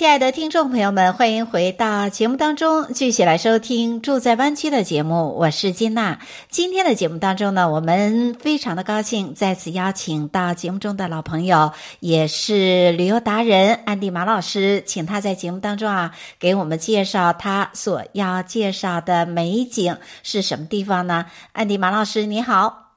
[0.00, 5.36] 亲爱的听众朋友们，欢迎回到节目当中，继续来收听《住在湾区》的节目。
[5.36, 6.20] 我是金娜。
[6.48, 21.26] 今天的节目当中呢，我们非常的高兴再次邀请到节目中的老朋友，也是旅游达人安迪马老师，请他在节目当中啊，给我们介绍他所要介绍的美景是什么地方呢？
[21.52, 22.89] 安迪马老师，你好。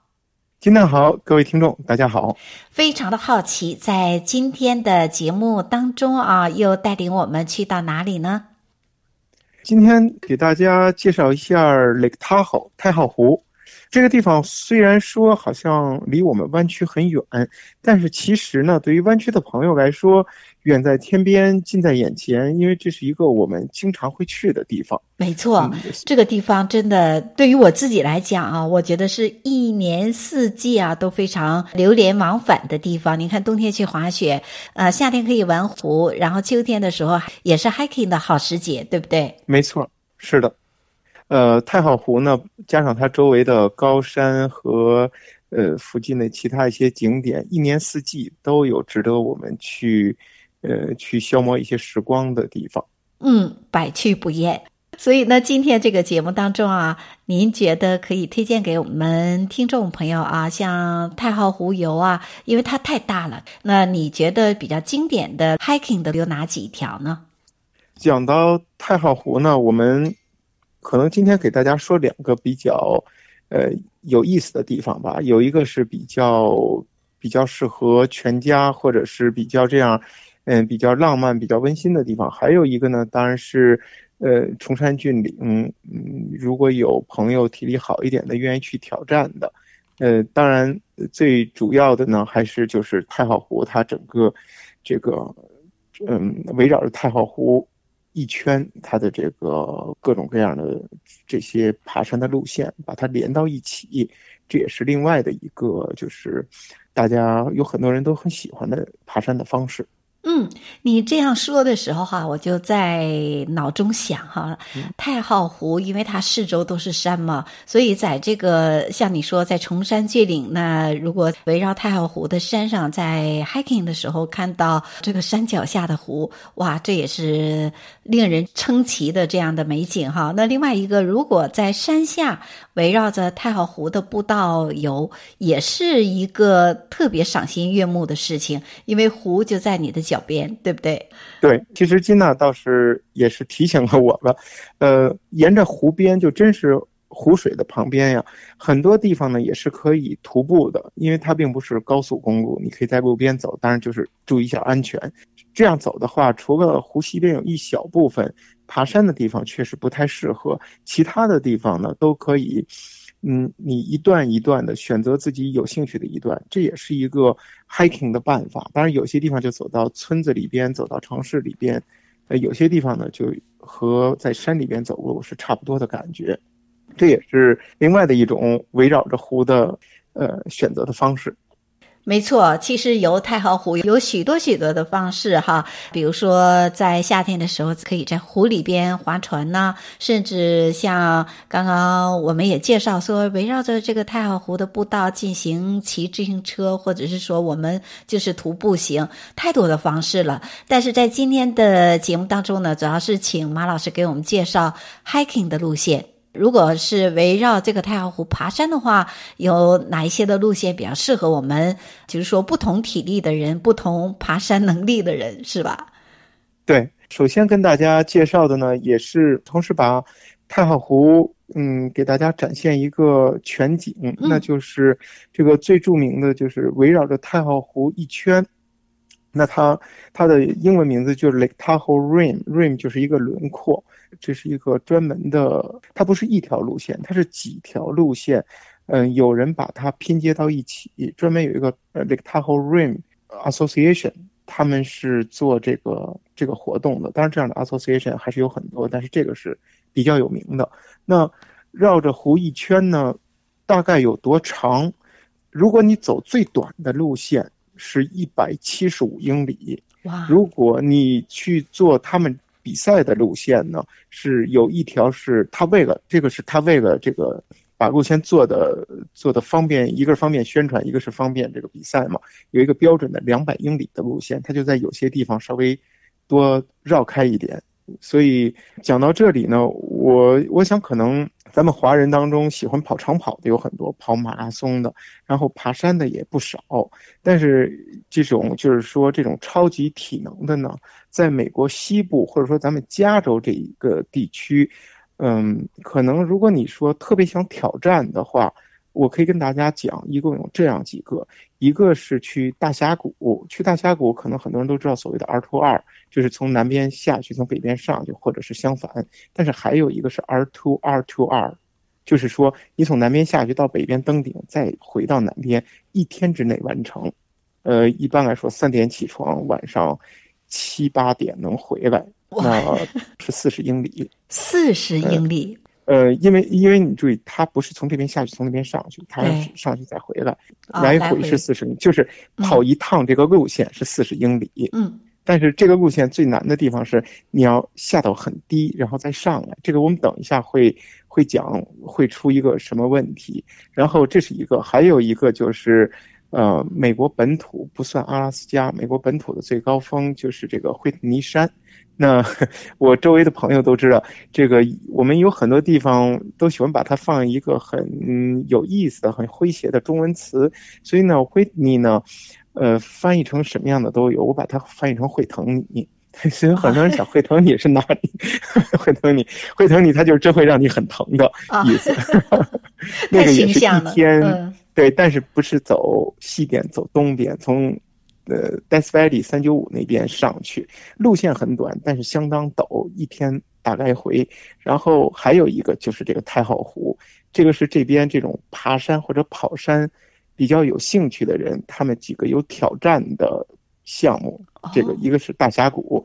[0.64, 2.38] 金娜好，各位听众，大家好。
[2.72, 8.46] 非常的好奇，在今天的节目当中啊，又带领我们去到哪里呢？
[9.62, 13.43] 今天给大家介绍一下 Lake Tahoe 太浩湖。
[13.90, 17.22] 这个地方虽然说好像离我们湾区很远，
[17.82, 20.26] 但是其实呢，对于湾区的朋友来说，
[20.64, 25.00] 远在天边，近在眼前，因为这是一个我们经常会去的地方。
[25.18, 33.20] 没错，嗯，这个地方真的对于我自己来讲啊，我觉得是一年四季啊都非常流连往返的地方。
[33.20, 34.42] 你看，冬天去滑雪，
[34.74, 39.36] 呃，夏天可以玩湖，然后秋天的时候也是 hiking 的好时节，对不对？
[39.46, 40.54] 没错，是的。
[41.34, 45.12] 呃，太浩湖呢，加上它周围的高山和
[45.50, 50.16] 呃附近的其他一些景点，一年四季都有值得我们去
[50.62, 52.86] 呃去消磨一些时光的地方。
[53.18, 54.62] 嗯，百去不厌。
[54.96, 63.44] 所以呢，今天这个节目当中啊，您觉得可以推荐给我们听众朋友啊，像太浩湖游啊，因为它太大了。
[63.64, 67.22] 那你觉得比较经典的 hiking 的有哪几条呢？
[67.96, 70.14] 讲到太浩湖呢，我们。
[70.84, 73.04] 可能今天给大家说两个比较，
[73.50, 75.20] 呃，有意思的地方吧。
[75.22, 76.54] 有一个是比较
[77.20, 80.00] 比较适合全家，或者是比较这样，
[80.44, 82.30] 嗯，比较浪漫、比较温馨的地方。
[82.30, 83.80] 还有一个呢，当然是，
[84.20, 85.34] 呃，崇山峻岭。
[85.40, 85.72] 嗯，
[86.38, 89.52] 如果有朋友体力好一点的，愿意去挑战的，
[90.00, 90.78] 呃，当然
[91.12, 94.34] 最主要的呢，还是就是太浩湖，它整个
[94.84, 95.34] 这个，
[96.08, 97.66] 嗯，围绕着太浩湖。
[98.14, 100.82] 一圈它的这个各种各样的
[101.28, 104.10] 这些爬山的路线，把它连到一起，
[104.48, 106.48] 这也是另外的一个，就是
[106.94, 109.86] 大家有很多人都很喜欢的爬山的方式。
[110.26, 110.50] 嗯，
[110.82, 113.10] 你这样说的时候哈，我就在
[113.50, 114.58] 脑中想哈，
[114.96, 127.70] 太浩湖，因为它四周都是山嘛，所以在这个像你说在崇山峻岭，那如果围绕太浩湖的山上，在 hiking 的时候看到这个山脚下的湖，哇，这也是
[128.04, 130.34] 令人称奇的这样的美景哈。
[130.36, 132.42] 那另外一个，如果在山下
[132.76, 141.10] 围绕着太浩湖的步道游，也是一个特别赏心悦目的事情，因为湖就在你的脚脚边对不对？
[141.42, 144.36] 对，其实金娜倒是也是提醒了我了，
[144.80, 148.26] 呃，沿着湖边就真是湖水的旁边呀，
[148.58, 155.00] 很多地方呢也是可以徒步的，因为它并不是高速公路，你可以在路边走，当然就是注意一下安全。
[155.54, 158.34] 这样走的话，除了湖西边有一小部分
[158.66, 162.66] 爬山的地方确实不太适合，其他的地方呢都可以。
[163.26, 167.36] 嗯，你一段一段的选择自己有兴趣的一段，这也是一个
[167.70, 168.70] hiking 的办法。
[168.74, 171.82] 当然，有些地方就走到村子里边，走到城市里边，
[172.28, 176.38] 呃，有些地方呢就和在山里边走路是差不多的感觉。
[176.98, 179.80] 这也是另外的一种围绕着湖的
[180.12, 181.34] 呃选择的方式。
[182.06, 200.42] 没错，其实游太行湖有许多许多的方式哈，比如说在夏天的时候，可以在湖里边划船呐，甚至像刚刚我们也介绍说，围绕着这个太行湖的步道进行骑自行车，或者是说我们就是徒步行，太多的方式了。
[200.68, 204.74] 但是在今天的节目当中呢，主要是请马老师给我们介绍
[205.08, 206.13] hiking 的路线。
[206.34, 209.08] 如果是围绕这个太浩湖爬山的话，
[209.38, 211.78] 有哪一些的路线比较适合我们？
[212.08, 215.88] 就是说，不同体力的人，不同爬山能力的人，是吧？
[216.66, 220.04] 对，首先跟大家介绍的呢，也是同时把
[220.48, 224.98] 太浩湖，嗯，给大家展现一个全景，嗯，那就是
[225.32, 228.44] 这个最著名的就是围绕着太浩湖一圈。
[229.32, 229.80] 那它
[230.14, 233.84] 它的英文名字就是 Lake Tahoe Rim，Rim 就是一个轮廓。
[234.20, 238.44] 这是一个专门的，它不是一条路线，它是几条路线。
[238.88, 242.98] 嗯，有人把它拼接到一起，专门有一个呃 Lake Tahoe Rim
[243.30, 244.12] Association，
[244.46, 247.10] 他们是做这个这个活动的。
[247.12, 249.58] 当然，这样的 Association 还是有很多，但是这个是
[249.94, 250.70] 比较有名的。
[251.06, 251.32] 那
[251.72, 253.16] 绕着湖一圈呢，
[253.66, 254.92] 大概有多长？
[255.50, 260.28] 如果你走最短的路线是一百七十五英里，哇！
[260.30, 267.44] 如果你去做他们比赛的路线呢，是有一条是他为了这个是他为了这个
[267.78, 272.20] 把路线做的做的方便，一个是方便宣传，一个是方便这个比赛嘛，
[272.52, 275.78] 有一个标准的两百英里的路线，他就在有些地方稍微
[276.28, 277.62] 多绕开一点。
[278.00, 286.60] 所以讲到这里呢，我我想可能咱们华人当中喜欢跑长跑的有很多，跑马拉松的，然后爬山的也不少。
[287.22, 287.80] 但是
[288.10, 290.76] 这种就是说这种超级体能的呢，
[291.10, 294.70] 在美国西部或者说咱们加州这一个地区，
[295.18, 298.52] 嗯，可能如果你说特别想挑战的话。
[298.94, 301.28] 我可以跟大家讲，一共有这样几个，
[301.60, 309.06] 一个是去大峡谷，去大峡谷可能很多人都知道所谓的 R to R，就是从南边下去，从北边上去，或者是相反。
[309.34, 311.56] 但是还有一个是 R to R to R，
[312.06, 317.12] 就是说你从南边下去到北边登顶，再回到南边，一天之内完成。
[317.64, 319.98] 呃，一般来说三点起床，晚上
[320.48, 322.78] 七八点能回来，那
[323.20, 324.12] 是四十英里。
[324.30, 325.58] 四十英里。
[325.86, 330.38] 呃，因为因为你注意，它不是从这边下去，从那边上去，它是上去再回来，
[330.82, 332.08] 来回是四十，就是
[332.38, 334.50] 跑一趟这个路线是四十英里。
[334.72, 339.58] 嗯，但是这个路线最难的地方是你要下到很低，然后再上来。
[339.62, 340.76] 这个我们等一下会
[341.08, 343.44] 会讲会出一个什么问题。
[343.72, 345.92] 然后这是一个，还有一个就是，
[346.30, 351.50] 呃，美国本土不算阿拉斯加，美国本土的最高峰就是这个惠特尼山。
[351.96, 352.26] 那
[352.80, 360.52] 我周围的朋友都知道，这个我们有很多地方都喜欢把它放一个很有意思的、很诙谐的中文词，
[360.82, 362.02] 所以呢，惠特尼呢，
[362.54, 365.88] 呃，翻译成什么样的都有，我把它翻译成会疼你。
[366.30, 368.12] 所以很多人想会疼你是哪里？
[368.78, 369.26] 会疼你，
[369.56, 371.32] 会疼你，它就是真会让你很疼的
[371.66, 371.92] 意思。
[373.10, 373.54] 那个也是一
[373.94, 377.80] 天，嗯、对，但是不是走西边，走东边，从。
[378.26, 380.66] 呃，Death Valley 三九五那边上去，
[380.96, 384.26] 路线很短，但是相当陡，一天大概回。
[384.60, 386.98] 然后还有一个就是这个太浩湖，
[387.34, 389.90] 这个是这边这种爬山或者跑山
[390.38, 393.46] 比较有兴趣的人，他们几个有挑战的
[393.84, 394.42] 项目。
[394.72, 396.02] 这个一个是大峡谷，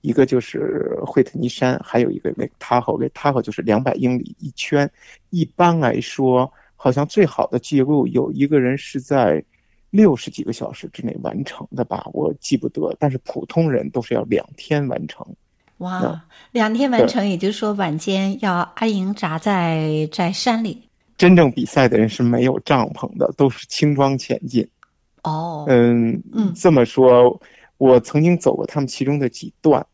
[0.00, 4.90] 一个就是惠特尼山，还有一个那个 Tahoe，那 Tahoe 就是两百英里一圈。
[5.28, 9.44] 一般来说，好像最好的记录有一个人是在。
[9.90, 12.94] 六十几个小时之内完成的吧，我记不得。
[12.98, 15.26] 但是普通人都是要两天完成。
[15.78, 20.82] 哇，两天完成，也就是说晚间要安营扎在在山里。
[21.16, 24.68] 真正比赛的人是没有帐篷的，都是轻装前进。
[25.22, 27.40] 哦，嗯嗯，这么说，
[27.78, 29.86] 我曾经走过他们其中的几段，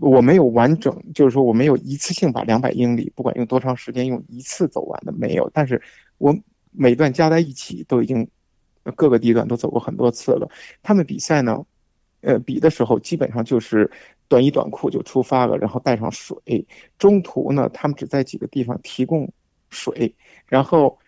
[0.00, 5.50] 我没有完整，就是说我没有一次性把两百英里，不管用多长时间，用一次走完的没有。
[5.52, 5.82] 但是
[6.18, 6.34] 我
[6.70, 8.26] 每段加在一起都已经。
[8.96, 10.48] 各个地段都走过很多次了。
[10.82, 11.64] 他们比赛呢，
[12.20, 13.90] 呃，比的时候基本上就是
[14.28, 16.36] 短衣短裤就出发了，然后带上水。
[16.98, 19.30] 中途呢，他们只在几个地方提供
[19.70, 20.14] 水，
[20.46, 20.98] 然后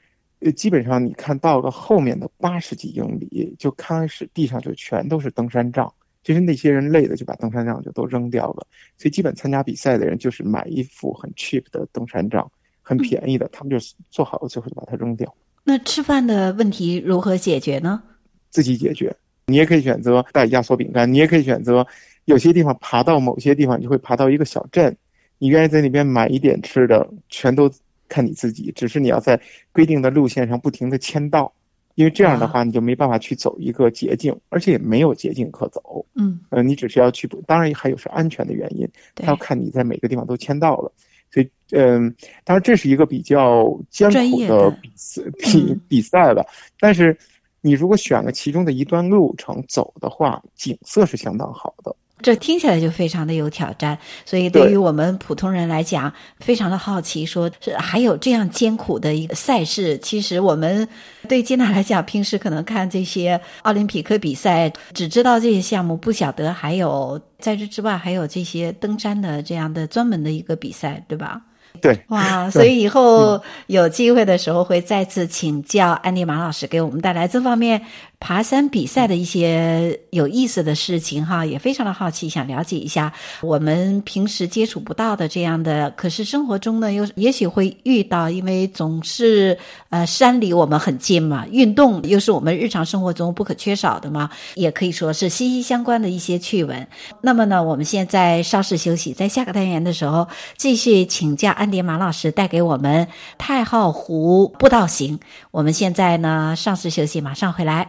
[0.41, 5.93] 呃，基本上你看到了后面的八十几英里，就开始地上就全都是登山杖。
[6.23, 8.65] 就是那些人累的，就把登山杖就都扔掉了。
[8.97, 12.49] 所以基本参加比赛的人就是买一副很 cheap 的登山杖，
[12.81, 15.35] 很便宜的，他们就做好了，最后就把它扔掉。
[15.65, 18.03] 那吃饭的问题如何解决呢？
[18.51, 19.15] 自己解决。
[19.47, 21.87] 你也可以选择带压缩饼干，你也可以选择
[22.27, 24.97] 有些地方爬到某些地方，你会爬到一个小镇，
[25.39, 27.71] 你愿意在那边买一点吃的，全都
[28.09, 28.73] 看你自己。
[28.75, 29.41] 只是你要在
[29.73, 31.53] 规定的路线上不停地签到，
[31.97, 36.07] 因为这样的话你就没办法去走一个捷径，而且也没有捷径可走。
[36.15, 40.93] 嗯，呃，你只是要去，当然还有是安全的原因，他要看你在每个地方都签到了。
[41.32, 46.44] 所以，嗯，当然这是一个比较艰苦的比赛比比赛吧。
[46.79, 47.17] 但是，
[47.60, 51.96] 你如果选了其中的一段路程走的话，景色是相当好的。
[52.22, 59.98] 这听起来就非常的有挑战，所以对于我们普通人来讲，非常的好奇，说是还有这样艰苦的一个赛事。
[59.98, 60.86] 其实我们
[61.29, 71.43] 对金娜来讲，平时可能看这些奥林匹克比赛，只知道这些项目，不晓得还有在这之外还有这些登山的这样的专门的一个比赛，对吧？
[71.81, 77.81] 对，哇，所以以后有机会的时候会再次请教安迪马老师，给我们带来这方面
[78.24, 89.58] 爬山比赛的一些有意思的事情哈，也非常的好奇，想了解一下我们平时接触不到的这样的，可是生活中呢，又也许会遇到，因为总是
[89.91, 96.86] 呃山离我们很近嘛，运动又是我们日常生活中不可缺少的嘛，也可以说是息息相关的一些趣闻。
[97.22, 105.19] 那么呢，我们现在稍事休息，在下个单元的时候继续请教安迪马老师带给我们太浩湖步道行。
[105.50, 107.88] 我们现在呢，稍事休息，马上回来。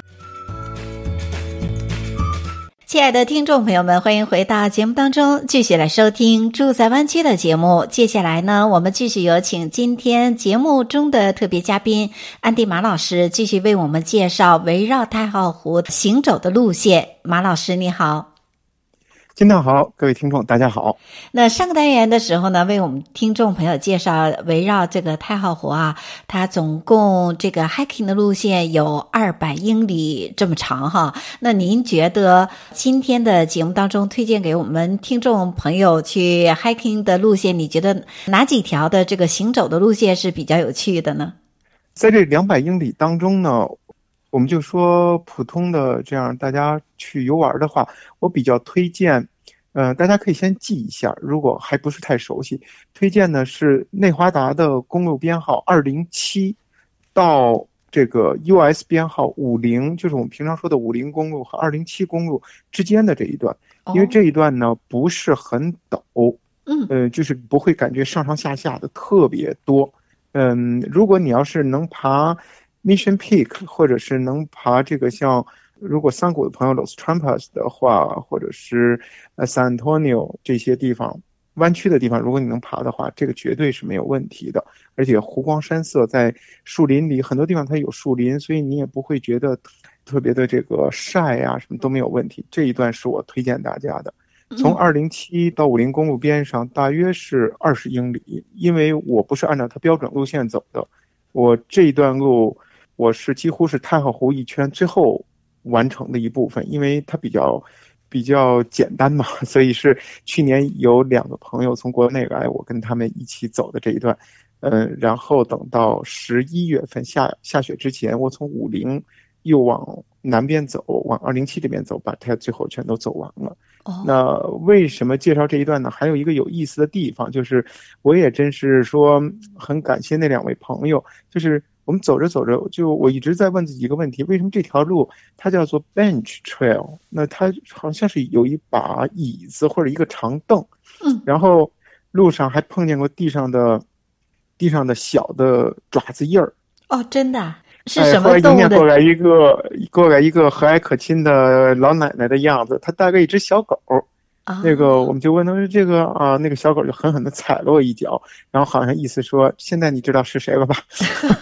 [2.91, 7.85] 亲爱的听众朋友们，欢迎回到节目当中，继续来收听《住在湾区》的节目。
[7.89, 17.07] 接下来呢，我们继续有请今天节目中的特别嘉宾安迪马老师，继续为我们介绍围绕太浩湖行走的路线。
[17.23, 18.30] 马老师，你好。
[19.41, 20.99] 金道好，各位听众，大家好。
[21.31, 31.15] 那上个单元的时候呢，为我们听众朋友介绍围绕这个太浩湖啊，它总共这个 hiking 的路线有二百英里这么长哈。
[31.39, 41.33] 那您觉得今天的节目当中推荐给我们听众朋友去 hiking 的路线，你觉得哪几条的这个行走的路线是比较有趣的呢？
[41.95, 43.65] 在这两百英里当中呢，
[44.31, 47.87] 我们就说普通的这样，大家去游玩的话，
[48.19, 49.19] 我比较推荐，
[49.73, 52.59] 嗯、呃，大家可以先记一下，如果还不是太熟悉，
[52.93, 56.55] 推荐的是内华达的公路编号二零七
[57.13, 63.53] 到这个 US 编号五零，就是我们平常说的五零公路和二零七公路之间的这一段，
[63.93, 66.33] 因为这一段呢不是很陡，
[66.63, 69.93] 嗯，呃，就是不会感觉上上下下的特别多，
[70.31, 72.37] 嗯，如果你要是能爬。
[72.83, 75.45] Mission Peak，或者是能爬这个像，
[75.79, 78.99] 如果三谷的朋友 Los Trampas 的话，或者是
[79.35, 81.19] 呃 San Antonio 这些地方
[81.55, 84.65] 弯曲的地方，如果你能爬的话，这个绝对是没有问题的。
[84.95, 86.33] 而且湖光山色，在
[86.63, 89.55] 树林里很多地方它有树林，所以你也不会觉得
[90.05, 92.43] 特别的这个晒啊，什么都没有问题。
[92.49, 94.13] 这一段是我推荐大家的，
[94.57, 100.87] 从二零七到五零公路边上大约是二十英里，因为我不是按照它标准路线走的，
[101.31, 102.57] 我这一段路。
[103.01, 105.25] 我是几乎是太浩湖一圈最后
[105.63, 107.59] 完成的一部分，因为它比较
[108.07, 114.15] 比较简单嘛，所以是去年有两个朋友从国内来，我跟他们一起走的这一段，
[114.59, 119.03] 嗯，然后等到十一月份下下雪之前，我从武陵
[119.41, 119.83] 又往
[120.21, 123.57] 南边走，往二零七这边走，把它最后全都走完了。
[123.85, 123.95] Oh.
[124.05, 125.89] 那为什么介绍这一段呢？
[125.89, 127.65] 还有一个有意思的地方，就是
[128.03, 129.19] 我也真是说
[129.55, 131.63] 很感谢那两位朋友，就是。
[131.91, 136.97] 我们走着走着，就我一直在问自己一个问题：为什么这条路它叫做 Bench Trail？
[137.09, 140.65] 那它好像是有一把椅子或者一个长凳，
[141.05, 141.69] 嗯，然后
[142.11, 143.81] 路上还碰见过地上的
[144.57, 146.53] 地上的小的爪子印儿。
[146.87, 147.53] 哦，真的？
[147.87, 148.63] 是什么动物的？
[148.63, 153.77] 迎面过来一个过来一个和蔼可亲的老奶奶的样子，它大概一只小狗。
[154.63, 160.75] 那个我们就问他说：“这个啊，那个小狗就狠狠地踩了我一脚，然后好像意思说，现在你知道是谁了吧？”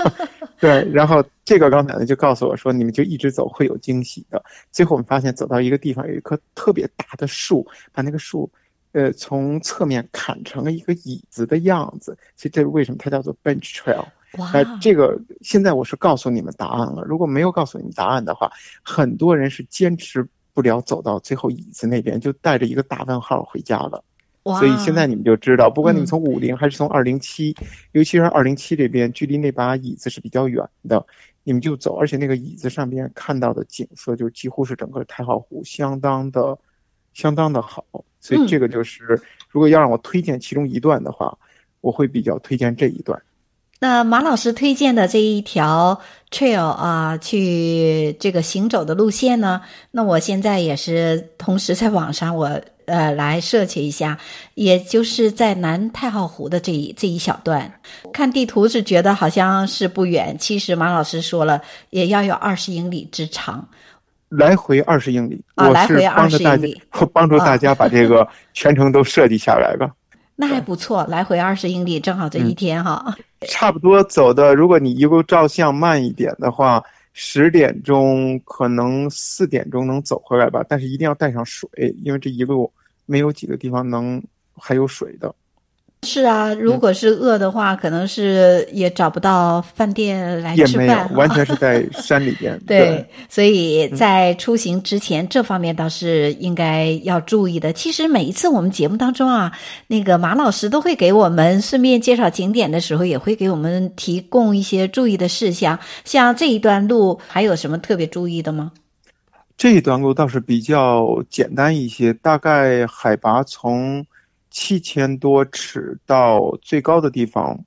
[0.59, 8.51] 对，然后这个老奶奶就告诉我说：“你们就一直走，会有惊喜的。”最后我们发现走到一个地方，有一棵特别大的树，把那个树，
[8.91, 12.17] 呃，从侧面砍成了一个椅子的样子。
[12.35, 14.05] 所以这是为什么它叫做 Bench Trail？
[14.37, 17.03] 哇，呃，这个现在我是告诉你们答案了。
[17.03, 18.51] 如果没有告诉你们答案的话，
[18.83, 20.27] 很多人是坚持。
[20.51, 24.03] 不了，走到最后椅子那边，就带着一个大问号回家了。
[24.43, 27.55] 所以现在你们就知道，不管你们从五零还是从二零七，
[27.91, 31.05] 尤其是二零七这边，距离那把椅子是比较远的，
[31.43, 31.95] 你们就走。
[31.97, 36.57] 而且那个椅子上边看到的景色，就几乎是整个太浩湖，相当的，
[37.13, 37.85] 相当的好。
[38.19, 41.37] 所以这个就是，如果要让我推荐其中一段的话，
[41.81, 43.21] 我会比较推荐这一段。
[43.81, 49.61] 那马老师推荐的这一条 trail 啊，去这个行走的路线呢？
[49.91, 54.17] 那我现在也是同时在网上我呃来 search 一下，
[54.55, 57.71] 也就是在南太浩湖的这一这一小段，
[58.11, 63.67] 看地图是觉得好像是不远，其实马老师说了也要有二十英里之长，
[64.27, 69.89] 来回二十英里啊，来回二十英里，我帮助大家把这个全程都设计下来吧。
[70.35, 73.15] 那还不错，来回二十英里，正好这一天哈。
[73.47, 76.81] 差不多走的，如果你一路照相慢一点的话，
[77.13, 81.69] 十点钟可能四点钟能走回来吧，但是一定要带上水，
[82.03, 82.71] 因为这一路
[83.09, 84.21] 没有几个地方能
[84.55, 85.33] 还有水的。
[86.03, 91.13] 是啊，如果是饿的话，嗯、可能是也找不到饭店来吃饭。
[91.13, 92.57] 完全是在山里边。
[92.65, 97.73] 对，对，所以在出行之前，嗯，这方面倒是应该要注意的。
[97.73, 99.51] 其实每一次我们节目当中啊，
[99.87, 105.77] 那个马老师都会给我们顺便介绍景点的时候，也会给我们提供一些注意的事项。
[106.05, 108.71] 像这一段路，还有什么特别注意的吗？
[109.59, 114.05] 这一段路倒是比较简单一些，大概海拔从。
[114.51, 117.63] 七千多尺到最高的地方，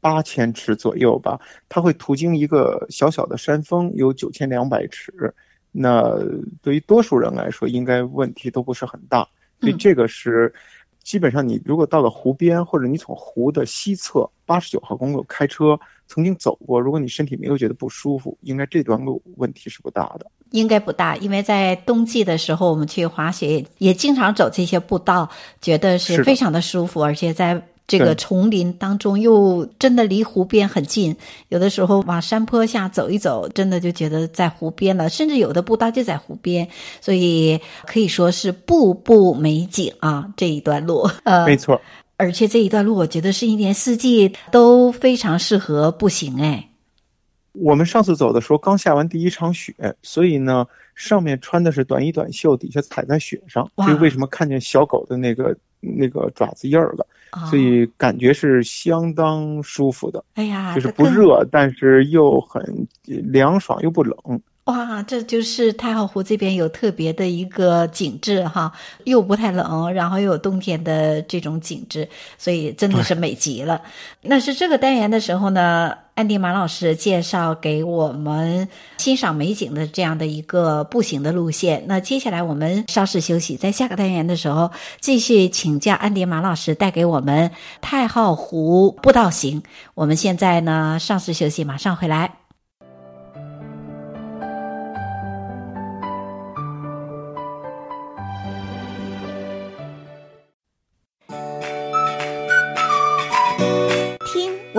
[0.00, 1.40] 八千尺左右吧。
[1.68, 5.34] 它会途经一个小小的山峰，有九千两百尺。
[5.72, 6.16] 那
[6.62, 9.26] 对于多数人来说，应该问题都不是很大。
[9.60, 10.54] 所以这个是
[11.02, 15.76] 基本上，你如果到了湖边，或者你从湖的西侧八十九号公路开车
[16.08, 20.26] 曾经走过，如果你身体没有觉得不舒服，应该这段路问题是不大的。
[20.52, 25.28] 应该不大，因为在冬季的时候，我们去滑雪也经常走这些步道，
[25.60, 31.14] 觉得是非常的舒服，而且在这个丛林当中又真的离湖边很近。
[31.48, 36.66] 有的时候往山坡下走一走，真的就觉得在湖边了，甚至有的步道就在湖边，
[37.00, 40.32] 所以可以说是步步美景啊！
[40.36, 41.80] 这一段路，呃，没错，
[42.16, 46.70] 而且这一段路我觉得是一年四季都非常适合步行，哎。
[47.52, 57.06] 我们上次走的时候刚下完第一场雪，所以呢，上面穿的是短衣短袖，底下踩在雪上，所以为什么看见小狗的那个那个爪子印儿了？
[57.50, 60.22] 所以感觉是相当舒服的。
[60.34, 64.14] 哎呀，就是不热，但是又很凉爽又不冷。
[64.66, 68.72] 哇，这就是太浩湖这边有特别的一个景致哈，
[69.04, 73.80] 又不太冷，然后又有冬天的这种景致，所以真的是美极了。
[74.22, 78.68] 那是这个单元的时候呢，安迪马老师介绍给我们
[78.98, 81.84] 欣赏美景的这样的一个步行的路线。
[81.86, 89.62] 那接下来我们稍事休息，在下个单元的时候继续请教安迪马老师带给我们太浩湖步道行。
[89.94, 92.45] 我们现在呢稍事休息，马上回来。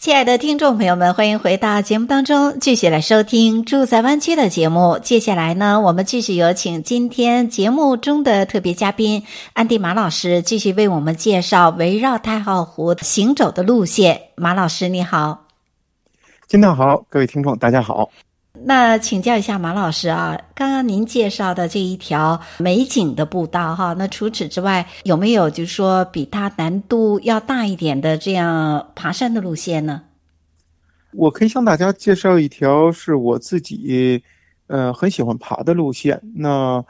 [0.00, 4.98] 亲爱的听众朋友们，欢迎回到节目当中，继续来收听《住在湾区》的节目。
[4.98, 14.18] 接下来呢，我们继续有请今天节目中的特别嘉宾安迪马老师，继续为我们介绍围绕太浩湖行走的路线。
[14.36, 15.44] 马老师，你好。
[16.48, 18.08] 金娜好，各位听众，大家好。
[18.62, 30.02] 那请教一下马老师啊，刚刚您介绍的这一条美景的步道哈，那除此之外有没有就是说比它难度要大一点的这样爬山的路线呢？
[31.12, 34.22] 我可以向大家介绍一条是我自己
[34.66, 36.20] 呃很喜欢爬的路线。
[36.34, 36.84] 那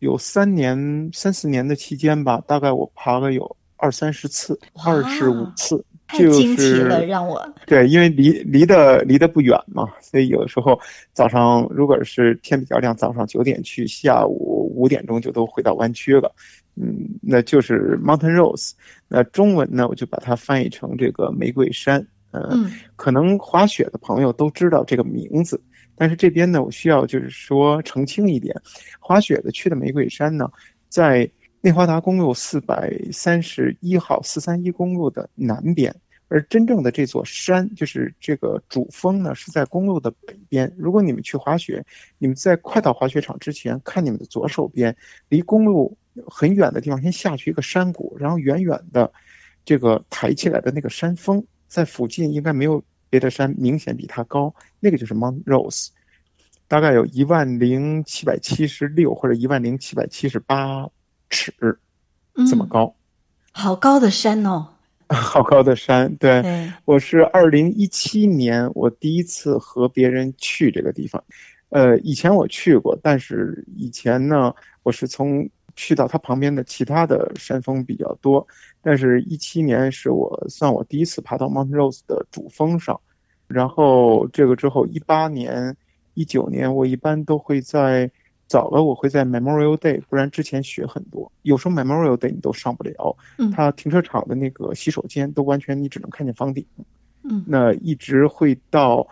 [0.00, 5.82] 有三年三四年的期间吧，大概我爬了有二三十次，二十五次。
[6.18, 10.78] 太惊奇了，让我对，因为离离得离得不远嘛，所以有的时候
[11.12, 16.34] 早上如果是天比较亮，早上九点去，下午五点钟就都回到湾区了。
[16.76, 18.72] 嗯，那就是 Mountain Rose。
[19.08, 22.04] 那中文呢，我就把它翻译成这个玫瑰山。
[22.30, 25.60] 呃、嗯，可能滑雪的朋友都知道这个名字，
[25.96, 28.54] 但是这边呢，我需要就是说澄清一点，
[28.98, 30.48] 滑雪的去的玫瑰山呢，
[30.88, 31.30] 在。
[31.60, 35.96] 内华达公路四百三十一号四三一公路的南边，
[36.28, 40.72] 而真正的这座山就是这个主峰呢，是在公路的北边。
[40.76, 41.84] 如果你们去滑雪，
[42.18, 44.96] 你们在快到滑雪场之前，看你们的左手边，
[45.28, 49.12] 离公路很远的地方，先下去一个山谷，然后远远的
[49.64, 55.88] 这个抬起来的那个山峰，在附近应该没有别的山明显比它高，那个就是 Mount Rose，
[56.68, 60.88] 大概有一万零七百七十六或者一万零七百七十八。
[61.30, 61.52] 尺，
[62.48, 62.94] 这么高，嗯，
[63.50, 64.73] 好高的山哦！
[65.14, 71.22] 好高的山，对，对，我是二零一七年我第一次和别人去这个地方，
[71.68, 78.46] 呃，以前我去过，但是以前呢，我是从去到它旁边的其他的山峰比较多，
[78.82, 83.00] 但是一七年是我算我第一次爬到 Mount Rose 的主峰上，
[83.46, 85.76] 然后这个之后一八年、
[86.14, 88.10] 一九年我一般都会在。
[88.54, 93.16] 早了我会在 Memorial Day，不然之前雪很多，有时候 Memorial Day 你都上不了。
[93.36, 96.64] 嗯，它停车场的那个洗手间都完全你只能看见房顶。
[97.24, 99.04] 嗯，那一直会到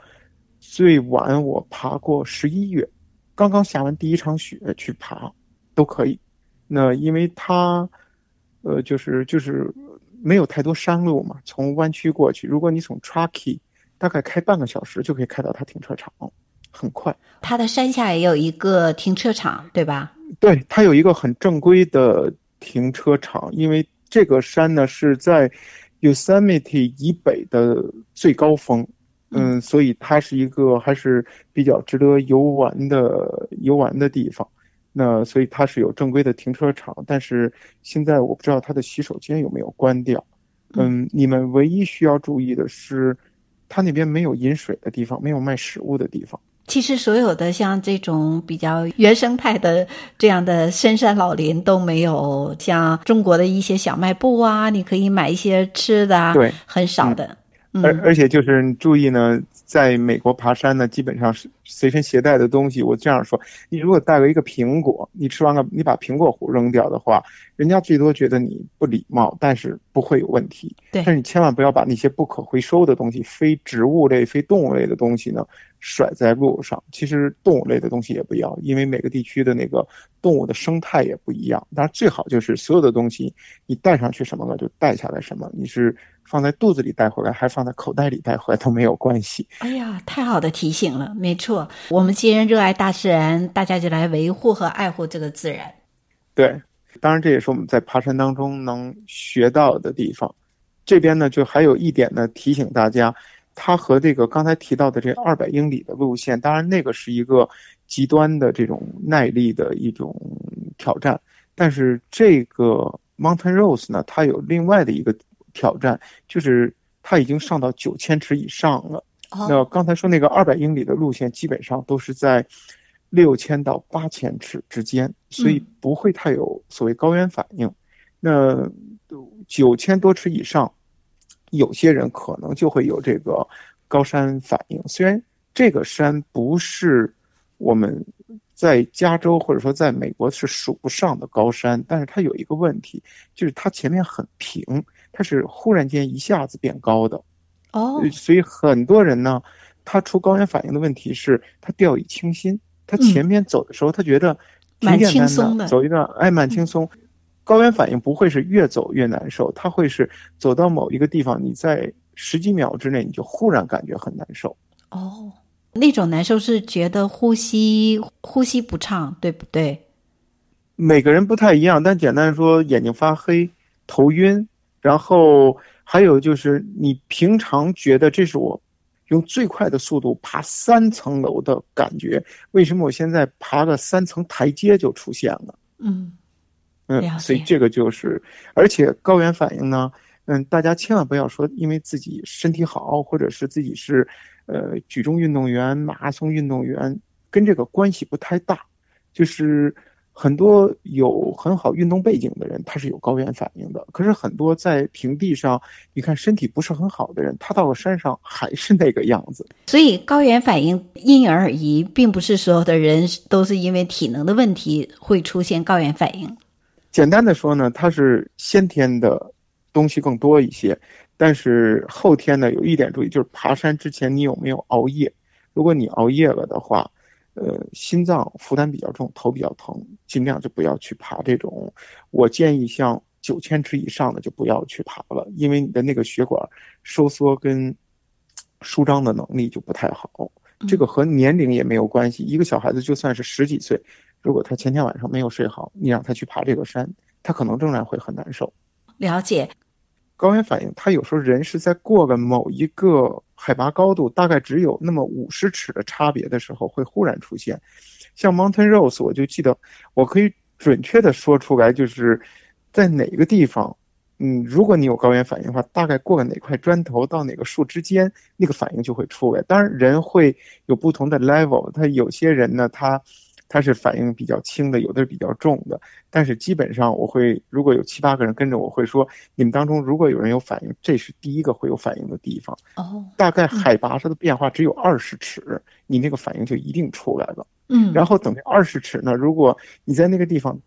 [0.61, 2.89] 最晚我爬过十一月，
[3.35, 5.33] 刚刚下完第一场雪去爬，
[5.75, 6.17] 都可以。
[6.69, 7.89] 那因为它，
[8.61, 9.75] 呃，就是就是
[10.23, 12.47] 没有太多山路嘛，从弯曲过去。
[12.47, 13.59] 如果你从 Truckee
[13.99, 16.13] 大概开半个小时就可以开到它停车场，
[16.73, 17.15] 很快。
[17.41, 20.13] 它的山下也有一个停车场，对吧？
[20.41, 25.51] 对，它有一个很正规的停车场，因为这个山呢是在
[26.01, 28.87] Yosemite 以北的最高峰，
[29.31, 34.47] 嗯，所以它是一个还是比较值得游玩的游玩的地方。
[34.95, 40.23] 那所以它是有正规的停车场，但是现在我不知道它的洗手间有没有关掉。
[40.75, 43.17] 嗯，你们唯一需要注意的是，
[43.69, 46.41] 它那边没有饮水的地方，没有卖食物的地方。
[46.67, 49.87] 其实所有的像这种比较原生态的
[50.19, 57.37] 这样的深山老林都没有像中国的一些小卖部啊，你可以买一些吃的啊，对，很少的。
[57.75, 59.41] 嗯，而而且就是注意呢。
[59.65, 62.83] 在美国爬山呢，基本上是随身携带的东西。
[62.83, 67.23] 我这样说，你如果带了一个苹果，你吃完了，你把苹果核扔掉的话，
[67.57, 70.77] 人家最多觉得你不礼貌，但是不会有问题。
[70.93, 75.43] 对，但是你千万不要把那些不可回收的东西，非植物类、非动物类的东西呢，
[75.83, 76.83] 甩在路上。
[76.91, 79.87] 其实动物类的东西也不要，因为每个地区的那个
[80.23, 81.67] 动物的生态也不一样。
[81.75, 83.31] 当然，最好就是所有的东西
[83.67, 85.51] 你带上去什么了就带下来什么。
[85.53, 85.95] 你是。
[86.25, 89.47] 放在肚子里带回来，还放在口袋里带回来都没有关系。
[89.59, 91.69] 哎呀，太好的提醒了，没错。
[91.91, 95.71] 我们既然热爱大自然，大家就来维护和爱护这个自然。
[96.33, 96.63] 对，
[97.01, 100.33] 当然这也是我们在爬山当中能学到的地方。
[100.87, 103.13] 这边呢，就还有一点呢，提醒大家，
[103.55, 107.49] 它和这个刚才提到的这二百英里的路线，当然那个是一个
[107.87, 110.15] 极端的这种耐力的一种
[110.79, 111.21] 挑战，
[111.55, 115.15] 但是这个 Mountain Rose 呢，它有另外的一个。
[115.55, 119.05] 挑战就是它已经上到九千尺以上了。
[119.51, 122.43] 那刚才说那个二百英里的路线，基本上都是在
[123.11, 127.71] 六千到八千尺之间，所以不会太有所谓高原反应。
[128.19, 128.67] 那
[129.47, 130.73] 九千多尺以上，
[131.53, 133.47] 有些人可能就会有这个
[133.89, 134.83] 高山反应。
[134.87, 135.23] 虽然
[135.55, 137.15] 这个山不是
[137.57, 138.05] 我们
[138.55, 143.03] 在加州或者说在美国是数不上的高山，但是它有一个问题，
[143.35, 144.63] 就是它前面很平。
[145.15, 147.23] 它是忽然间一下子变高的，
[147.73, 149.43] 哦，所以很多人呢，
[149.85, 152.59] 他出高原反应的问题是他掉以轻心。
[152.87, 154.35] 他前面走的时候，他觉得
[154.81, 156.89] 挺简单的，走一段哎蛮轻松。
[157.45, 164.57] 高原反应不会是越走越难受，它会是走到某一个地方，你在十几秒之内你就忽然感觉很难受。
[164.91, 165.33] 哦，
[165.73, 169.87] 那种难受是觉得呼吸呼吸不畅，对不对？
[170.77, 173.51] 每个人不太一样，但简单说，眼睛发黑、
[173.87, 174.49] 头晕。
[174.81, 178.61] 然后还有就是，你平常觉得这是我
[179.11, 185.55] 用最快的速度爬三层楼的感觉，为什么我现在爬个三层台阶就出现了？
[185.79, 186.13] 嗯
[187.01, 188.21] 嗯，所以这个就是，
[188.55, 189.91] 而且高原反应呢，
[190.27, 194.07] 嗯，大家千万不要说因为自己身体好，或者是自己是
[194.47, 196.99] 呃举重运动员、马拉松运动员，
[197.31, 198.61] 跟这个关系不太大，
[199.13, 199.75] 就是。
[200.15, 203.83] 很多有很好运动背景的人，他是有高原反应的。
[203.93, 205.59] 可是很多在平地上，
[205.95, 209.47] 你看身体不是很好的人，他到了山上还是那个样子。
[209.69, 216.37] 所以高原反应因人而异，并不是所有的人都是因为体能的问题会出现高原反应。
[216.93, 219.33] 简单的说呢，它是先天的
[219.73, 220.79] 东西更多一些，
[221.17, 225.13] 但是后天呢，有一点注意，就是爬山之前你有没有熬夜？
[225.53, 226.89] 如果你熬夜了的话。
[227.35, 229.75] 呃，心脏负担比较重，头比较疼，
[230.07, 231.73] 尽量就不要去爬这种。
[232.11, 236.47] 我建议像九千尺以上的就不要去爬了，因为你的那个血管
[236.83, 237.75] 收缩跟
[238.61, 240.31] 舒张的能力就不太好。
[240.69, 242.23] 这个和年龄也没有关系。
[242.23, 243.83] 一个小孩子就算是十几岁，
[244.23, 246.89] 如果他前天晚上没有睡好，你让他去爬这个山，
[247.23, 248.53] 他可能仍然会很难受。
[248.99, 249.49] 了解。
[250.17, 257.61] 高原反应，他有时候人是在过了某一个海拔高度，大概只有那么五十尺的差别的时候，会忽然出现。
[258.15, 259.59] 像 Mountain Rose，我就记得，
[259.95, 262.21] 我可以准确的说出来，就是
[262.73, 263.77] 在哪个地方，
[264.19, 269.43] 嗯，如果你有高原反应的话，大概过了哪块砖头到哪个树之间，那个反应就会出来。
[269.43, 273.03] 当然，人会有不同的 level，他有些人呢，他。
[273.53, 282.57] 它是反应比较轻的，有的是比较重的，但是基本上我会，如果有七八个人跟着我，会说你们当中如果有人有反应，这是第一个会有反应的地方。
[282.77, 287.47] 哦，大概海拔上的变化只有二十尺，嗯，你那个反应就一定出来了。
[287.69, 290.59] 嗯，然后等这二十尺呢，如果你在那个地方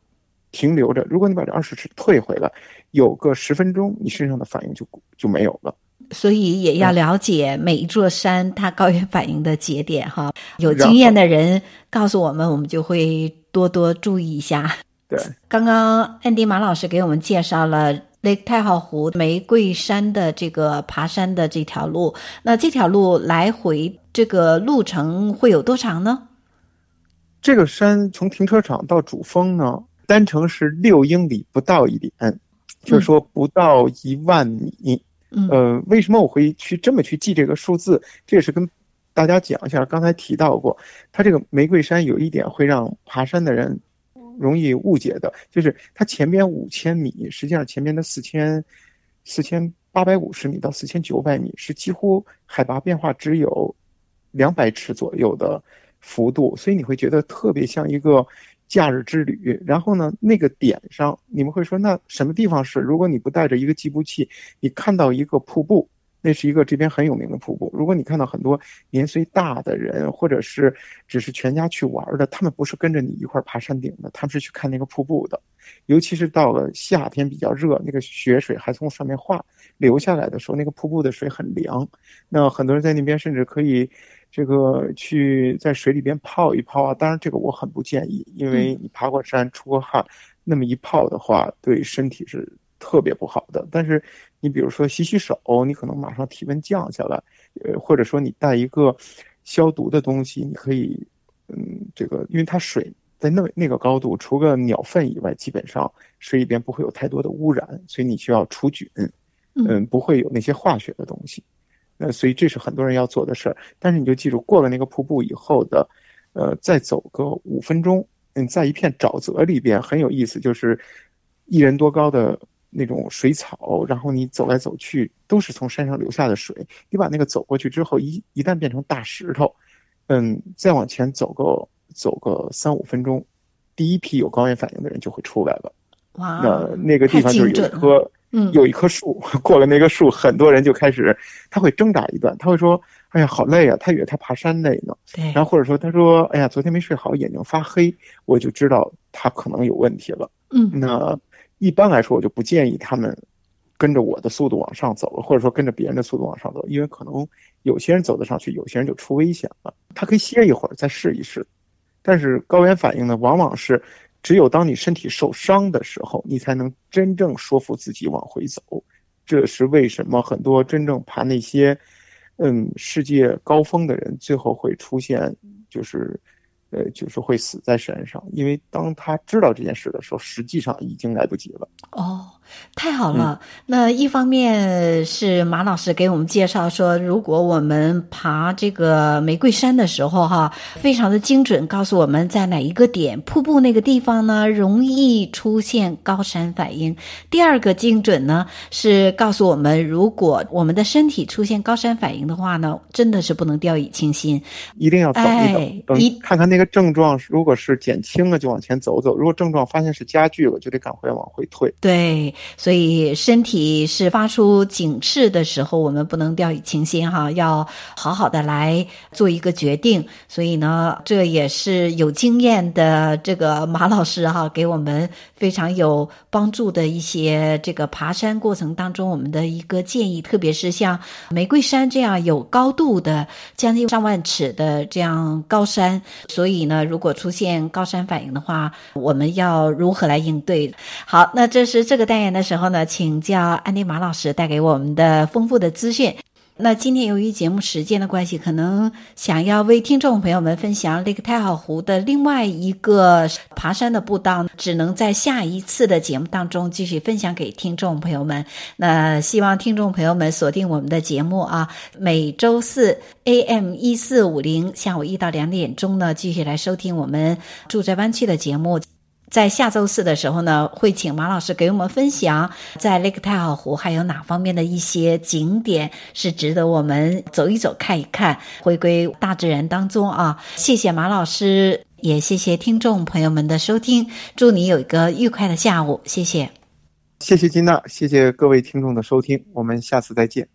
[0.52, 2.52] 停留着，如果你把这二十尺退回来，
[2.92, 5.76] 有个十分钟，你身上的反应就就没有了。
[6.12, 10.32] 所以也要了解每一座山它高原反应的节点哈。
[10.58, 14.76] 有经验的人告诉我们，我们就会多多注意一下。
[15.08, 26.28] 对，刚刚安迪马老师给我们介绍了 Lake 太浩湖玫瑰山的这个爬山的这条路，那这条路来回这个路程会有多长呢？
[27.40, 32.40] 这个山从停车场到主峰呢，单程是六英里不到一点，嗯、
[32.84, 34.74] 就是说不到一万米。
[34.84, 35.00] 嗯，
[35.50, 38.02] 呃，为什么我会去这么去记这个数字？
[38.26, 38.68] 这也是跟
[39.14, 40.78] 大家讲一下，刚才提到过，
[41.12, 43.80] 它这个玫瑰山有一点会让爬山的人。
[44.38, 48.62] 容易误解的就是它前边五千米，实际上前边的四千
[49.24, 53.74] 四千八百五十米到四千九百米是几乎海拔变化只有
[54.32, 55.64] 两百尺左右的
[56.02, 58.28] 幅度，所以你会觉得特别像一个
[58.68, 59.62] 假日之旅。
[59.66, 62.80] 然后呢，那个点上你们会说，那什么地方是？
[62.80, 65.90] 如果你不带着一个计步器，你看到一个瀑布。
[66.22, 67.70] 那是一个这边很有名的瀑布。
[67.72, 70.76] 如果你看到很多年岁大的人，或者是
[71.08, 75.40] 只是全家去玩的，他们不是跟着你一块爬山顶的，他们是去看那个瀑布的。
[75.86, 79.46] 尤其是到了夏天比较热，那个雪水还从上面化
[79.78, 81.88] 流下来的时候，那个瀑布的水很凉。
[82.28, 83.88] 那很多人在那边甚至可以
[84.36, 86.94] 这个去在水里边泡一泡啊。
[86.94, 90.06] 当然，这个我很不建议，因为你爬过山、出过汗，
[90.44, 93.66] 那么一泡的话，对身体是特别不好的。
[93.72, 94.04] 但是。
[94.42, 97.20] 你比如说洗洗手，你可能马上体温降下来，
[97.64, 98.96] 呃，或者说你带一个
[99.44, 101.04] 消毒的东西，你可以，
[101.48, 108.88] 嗯，这个因为它水在那那个高度，除个鸟粪以外，基本上水里边不会有太多的污染，所以你需要除菌，
[109.56, 111.44] 嗯，不会有那些化学的东西，
[111.98, 113.58] 那所以这是很多人要做的事儿。
[113.80, 115.88] 但是你就记住，过了那个瀑布以后的，
[116.34, 120.80] 呃，再走个五分钟，嗯，在一片沼泽里边很有意思，就是
[121.46, 122.40] 一人多高的。
[122.78, 126.54] 那种水草，然后你走来走去都是从山上流下的水。
[126.90, 129.56] 你把那个走过去之后，一一旦变成大石头，
[130.08, 133.26] 嗯，再往前走个走个三五分钟，
[133.78, 135.72] 第一批有高原反应的人就会出来了。
[136.16, 141.18] 哇，那那个地方就是有一棵，嗯，有一棵树， 过了那个树，很多人就开始，
[141.50, 144.96] 他会挣扎一段，他会说：“哎呀，好累啊！”他以为他爬山累呢。
[145.14, 145.32] 对。
[145.32, 150.30] 然后或者说他说：“哎呀，昨天没睡好，眼睛发黑。”我就知道他可能有问题了。
[150.52, 151.18] 嗯，那。
[151.60, 153.18] 一般来说，我就不建议他们
[153.78, 157.26] 跟着我的速度往上走了，或者说跟着别人的速度往上走，因为可能
[157.64, 159.74] 有些人走得上去，有些人就出危险了。
[159.96, 161.48] 他可以歇一会儿再试一试，
[162.04, 163.82] 但是高原反应呢，往往是
[164.26, 168.62] 只有当你身体受伤的时候，你才能真正说服自己往回走。
[169.24, 171.78] 这是为什么很多真正爬那些
[172.38, 175.32] 嗯世界高峰的人，最后会出现
[175.70, 176.20] 就是。
[176.72, 181.70] 呃，就是会死在山上，因为当他知道这件事的时候，实际上已经来不及了。
[181.92, 182.28] 哦。
[182.76, 196.96] 太好了，嗯，那一方面是马老师给我们介绍说，如果我们爬这个玫瑰山的时候，哈，非常的精准，告诉我们在哪一个点瀑布那个地方呢，容易出现高山反应。
[197.30, 204.42] 第二个精准呢，是告诉我们，如果我们的身体出现高山反应的话呢，真的是不能掉以轻心，
[204.78, 211.74] 一定要等一等，哎，等看看那个症状，如果是减轻了就往前走走，如果症状发现是加剧了，就得赶快往回退。
[211.80, 212.35] 对。
[212.58, 220.06] 所以身体是发出警示的时候，我们不能掉以轻心哈，要好好的来做一个决定。
[220.28, 225.10] 所以呢，这也是有经验的这个马老师哈，给我们
[225.46, 230.20] 非常有帮助的一些这个爬山过程当中我们的一个建议。
[230.20, 240.74] 特别是像玫瑰山这样有高度的将近上万尺的这样高山，所以呢，如果出现高山反应的话，我们要如何来应对？
[241.06, 242.26] 好，那这是这个单元。
[242.34, 246.12] 的时候呢，请教安迪马老师带给我们的丰富的资讯。
[246.58, 258.46] 那今天由于节目时间的关系，可能想要为听众朋友们分享 Lake 太浩湖的另外一个爬山的步道，只能在下一次的节目当中继续分享给听众朋友们。
[258.78, 261.68] 那希望听众朋友们锁定我们的节目啊，
[262.00, 267.38] 每周四 AM 一四五零下午一到两点钟呢，继续来收听我们
[267.68, 268.80] 住在湾区的节目。
[269.36, 280.42] 在下周四的时候呢，会请马老师给我们分享，在 Lake 太浩湖还有哪方面的一些景点是值得我们走一走、看一看，回归大自然当中啊！
[280.56, 286.50] 谢谢马老师，也谢谢听众朋友们的收听，祝你有一个愉快的下午，谢谢。
[287.20, 290.55] 谢谢金娜，谢谢各位听众的收听，我们下次再见。